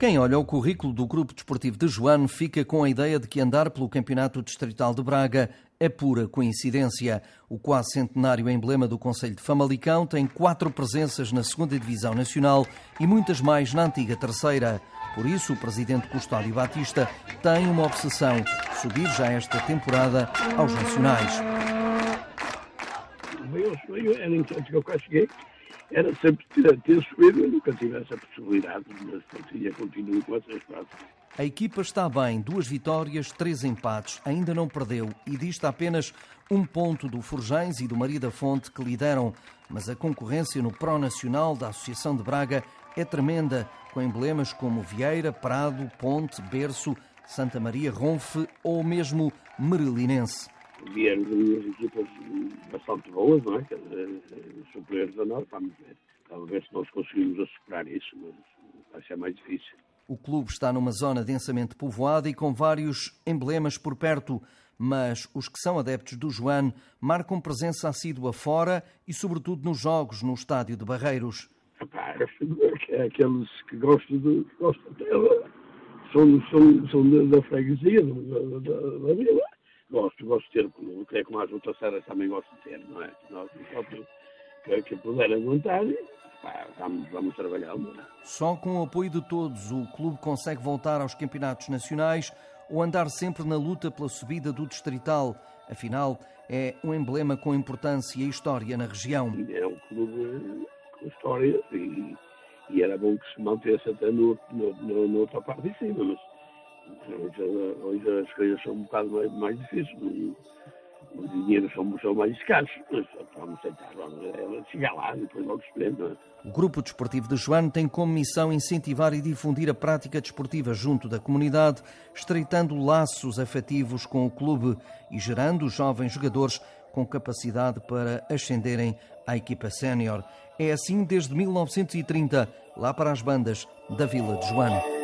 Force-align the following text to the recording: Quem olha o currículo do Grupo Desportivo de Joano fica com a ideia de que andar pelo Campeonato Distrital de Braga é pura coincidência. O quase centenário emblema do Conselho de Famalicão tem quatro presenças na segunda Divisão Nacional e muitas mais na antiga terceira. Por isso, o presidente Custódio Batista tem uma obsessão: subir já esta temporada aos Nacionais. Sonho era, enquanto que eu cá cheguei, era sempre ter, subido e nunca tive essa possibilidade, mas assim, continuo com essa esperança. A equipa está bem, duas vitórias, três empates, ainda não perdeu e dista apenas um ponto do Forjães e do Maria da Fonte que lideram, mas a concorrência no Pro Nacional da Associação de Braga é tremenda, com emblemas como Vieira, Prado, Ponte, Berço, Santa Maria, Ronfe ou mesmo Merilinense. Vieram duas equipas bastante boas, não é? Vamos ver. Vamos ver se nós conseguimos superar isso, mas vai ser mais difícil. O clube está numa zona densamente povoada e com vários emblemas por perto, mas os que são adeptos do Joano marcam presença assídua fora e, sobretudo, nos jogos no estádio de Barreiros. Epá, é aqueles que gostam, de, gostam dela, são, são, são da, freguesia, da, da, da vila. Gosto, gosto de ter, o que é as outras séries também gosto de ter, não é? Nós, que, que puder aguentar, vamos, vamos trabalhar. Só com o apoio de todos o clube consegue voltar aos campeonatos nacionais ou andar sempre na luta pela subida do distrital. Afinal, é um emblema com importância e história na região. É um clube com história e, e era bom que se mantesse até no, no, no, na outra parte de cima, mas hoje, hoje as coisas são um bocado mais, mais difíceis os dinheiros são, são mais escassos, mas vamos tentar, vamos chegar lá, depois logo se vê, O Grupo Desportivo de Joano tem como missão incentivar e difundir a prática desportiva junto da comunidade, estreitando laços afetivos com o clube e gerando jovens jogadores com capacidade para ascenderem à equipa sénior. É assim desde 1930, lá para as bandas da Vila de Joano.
Quem 0.00 0.18
olha 0.18 0.38
o 0.38 0.44
currículo 0.46 0.94
do 0.94 1.06
Grupo 1.06 1.34
Desportivo 1.34 1.76
de 1.76 1.86
Joano 1.86 2.26
fica 2.26 2.64
com 2.64 2.82
a 2.82 2.88
ideia 2.88 3.18
de 3.18 3.28
que 3.28 3.38
andar 3.38 3.68
pelo 3.68 3.86
Campeonato 3.86 4.40
Distrital 4.40 4.94
de 4.94 5.02
Braga 5.02 5.50
é 5.78 5.90
pura 5.90 6.26
coincidência. 6.26 7.22
O 7.50 7.58
quase 7.58 7.90
centenário 7.90 8.48
emblema 8.48 8.88
do 8.88 8.98
Conselho 8.98 9.34
de 9.34 9.42
Famalicão 9.42 10.06
tem 10.06 10.26
quatro 10.26 10.70
presenças 10.70 11.30
na 11.32 11.42
segunda 11.42 11.78
Divisão 11.78 12.14
Nacional 12.14 12.66
e 12.98 13.06
muitas 13.06 13.42
mais 13.42 13.74
na 13.74 13.84
antiga 13.84 14.16
terceira. 14.16 14.80
Por 15.14 15.26
isso, 15.26 15.52
o 15.52 15.56
presidente 15.58 16.08
Custódio 16.08 16.54
Batista 16.54 17.06
tem 17.42 17.66
uma 17.68 17.84
obsessão: 17.84 18.42
subir 18.80 19.06
já 19.18 19.26
esta 19.26 19.60
temporada 19.60 20.30
aos 20.56 20.72
Nacionais. 20.72 21.42
Sonho 23.86 24.14
era, 24.14 24.34
enquanto 24.34 24.64
que 24.64 24.76
eu 24.76 24.82
cá 24.82 24.98
cheguei, 24.98 25.28
era 25.92 26.14
sempre 26.16 26.46
ter, 26.84 27.02
subido 27.04 27.44
e 27.44 27.48
nunca 27.48 27.72
tive 27.72 27.98
essa 27.98 28.16
possibilidade, 28.16 28.84
mas 29.04 29.22
assim, 29.40 29.70
continuo 29.72 30.24
com 30.24 30.36
essa 30.36 30.52
esperança. 30.52 30.88
A 31.38 31.44
equipa 31.44 31.80
está 31.80 32.08
bem, 32.08 32.40
duas 32.40 32.66
vitórias, 32.66 33.30
três 33.30 33.64
empates, 33.64 34.20
ainda 34.24 34.52
não 34.54 34.68
perdeu 34.68 35.10
e 35.26 35.36
dista 35.36 35.68
apenas 35.68 36.12
um 36.50 36.64
ponto 36.64 37.08
do 37.08 37.22
Forjães 37.22 37.80
e 37.80 37.86
do 37.86 37.96
Maria 37.96 38.18
da 38.18 38.30
Fonte 38.30 38.70
que 38.70 38.82
lideram, 38.82 39.32
mas 39.68 39.88
a 39.88 39.94
concorrência 39.94 40.60
no 40.60 40.72
Pro 40.72 40.98
Nacional 40.98 41.56
da 41.56 41.68
Associação 41.68 42.16
de 42.16 42.22
Braga 42.22 42.64
é 42.96 43.04
tremenda, 43.04 43.68
com 43.92 44.02
emblemas 44.02 44.52
como 44.52 44.82
Vieira, 44.82 45.32
Prado, 45.32 45.90
Ponte, 45.98 46.42
Berço, 46.42 46.96
Santa 47.24 47.60
Maria, 47.60 47.92
Ronfe 47.92 48.48
ou 48.64 48.82
mesmo 48.82 49.32
Merilinense. 49.58 50.50
Vieram 50.92 51.22
duas 51.22 51.64
equipas 51.66 52.06
bastante 52.72 53.10
boas, 53.10 53.42
não 53.44 53.56
é? 53.56 53.66
Vamos 55.50 55.72
ver. 55.78 55.96
Vamos 56.28 56.50
ver 56.50 56.62
se 56.62 56.72
nós 56.72 56.88
conseguimos 56.90 57.48
superar 57.50 57.86
isso, 57.88 58.16
mas 58.16 58.34
vai 58.92 59.02
ser 59.02 59.16
mais 59.16 59.34
difícil. 59.34 59.76
O 60.08 60.16
clube 60.16 60.50
está 60.50 60.72
numa 60.72 60.90
zona 60.90 61.24
densamente 61.24 61.74
povoada 61.74 62.28
e 62.28 62.34
com 62.34 62.52
vários 62.52 63.20
emblemas 63.26 63.78
por 63.78 63.96
perto, 63.96 64.40
mas 64.78 65.28
os 65.34 65.48
que 65.48 65.58
são 65.58 65.78
adeptos 65.78 66.16
do 66.16 66.30
Joano 66.30 66.72
marcam 67.00 67.40
presença 67.40 67.88
assídua 67.88 68.32
fora 68.32 68.82
e, 69.06 69.12
sobretudo, 69.12 69.64
nos 69.64 69.80
jogos 69.80 70.22
no 70.22 70.34
estádio 70.34 70.76
de 70.76 70.84
Barreiros. 70.84 71.48
Epá, 71.80 72.16
é 72.88 73.02
aqueles 73.02 73.48
que 73.68 73.76
gostam, 73.76 74.18
de, 74.18 74.46
gostam 74.58 74.92
dela, 74.94 75.50
são, 76.12 76.40
são, 76.50 76.88
são 76.88 77.28
da, 77.28 77.42
freguesia, 77.42 78.02
da, 78.02 78.58
da, 78.58 78.80
da 79.06 79.14
vila. 79.14 79.42
Gosto, 79.90 80.24
gosto 80.24 80.46
de 80.46 80.52
ter, 80.52 80.66
o 80.66 81.06
que 81.06 81.18
é 81.18 81.20
as 81.20 81.52
outras 81.52 81.76
séries 81.78 82.04
também 82.04 82.28
gosto 82.28 82.48
de 82.56 82.62
ter, 82.62 82.78
não 82.88 83.02
é? 83.02 83.10
Nós, 83.30 83.48
que, 84.64 84.82
que 84.82 84.96
puder 84.96 85.32
aguentar, 85.32 85.82
vamos, 86.78 87.08
vamos 87.10 87.36
trabalhar. 87.36 87.74
Só 88.22 88.56
com 88.56 88.80
o 88.80 88.84
apoio 88.84 89.10
de 89.10 89.26
todos 89.28 89.70
o 89.70 89.86
clube 89.92 90.18
consegue 90.18 90.62
voltar 90.62 91.00
aos 91.00 91.14
campeonatos 91.14 91.68
nacionais 91.68 92.32
ou 92.70 92.82
andar 92.82 93.08
sempre 93.08 93.46
na 93.46 93.56
luta 93.56 93.90
pela 93.90 94.08
subida 94.08 94.52
do 94.52 94.66
distrital. 94.66 95.34
Afinal, 95.68 96.18
é 96.48 96.74
um 96.84 96.94
emblema 96.94 97.36
com 97.36 97.54
importância 97.54 98.20
e 98.20 98.28
história 98.28 98.76
na 98.76 98.86
região. 98.86 99.32
É 99.48 99.66
um 99.66 99.76
clube 99.88 100.66
com 100.98 101.06
história 101.06 101.60
e, 101.72 102.16
e 102.70 102.82
era 102.82 102.96
bom 102.96 103.16
que 103.16 103.34
se 103.34 103.40
mantesse 103.40 103.88
até 103.88 104.10
no, 104.10 104.38
no, 104.50 104.74
no, 104.74 105.08
na 105.08 105.18
outra 105.20 105.40
parte 105.40 105.62
de 105.62 105.78
cima, 105.78 106.04
mas 106.04 106.18
hoje, 107.08 107.42
hoje 107.42 108.20
as 108.20 108.32
coisas 108.34 108.62
são 108.62 108.72
um 108.72 108.82
bocado 108.82 109.10
mais, 109.10 109.32
mais 109.32 109.58
difíceis 109.58 110.34
os 111.14 111.30
dinheiros 111.30 111.72
são, 111.72 111.98
são 111.98 112.14
mais 112.14 112.32
escassos, 112.32 112.70
mas 112.90 113.06
vamos 113.40 113.60
tentar, 113.60 113.90
vamos 113.96 114.68
chegar 114.68 114.92
lá, 114.92 115.14
depois 115.14 115.46
logo 115.46 115.62
se 115.62 115.78
vê, 115.78 115.92
O 116.44 116.52
Grupo 116.52 116.82
Desportivo 116.82 117.28
de 117.28 117.36
Joano 117.36 117.70
tem 117.70 117.88
como 117.88 118.12
missão 118.12 118.52
incentivar 118.52 119.12
e 119.14 119.20
difundir 119.20 119.68
a 119.68 119.74
prática 119.74 120.20
desportiva 120.20 120.74
junto 120.74 121.08
da 121.08 121.18
comunidade, 121.18 121.82
estreitando 122.14 122.78
laços 122.78 123.38
afetivos 123.38 124.06
com 124.06 124.26
o 124.26 124.30
clube 124.30 124.76
e 125.10 125.18
gerando 125.18 125.68
jovens 125.68 126.12
jogadores 126.12 126.60
com 126.92 127.06
capacidade 127.06 127.80
para 127.80 128.24
ascenderem 128.30 128.96
à 129.26 129.36
equipa 129.36 129.70
sénior. 129.70 130.24
É 130.58 130.72
assim 130.72 131.04
desde 131.04 131.34
1930, 131.34 132.48
lá 132.76 132.92
para 132.92 133.10
as 133.10 133.22
bandas 133.22 133.66
da 133.88 134.06
Vila 134.06 134.36
de 134.36 134.48
Joano. 134.48 134.99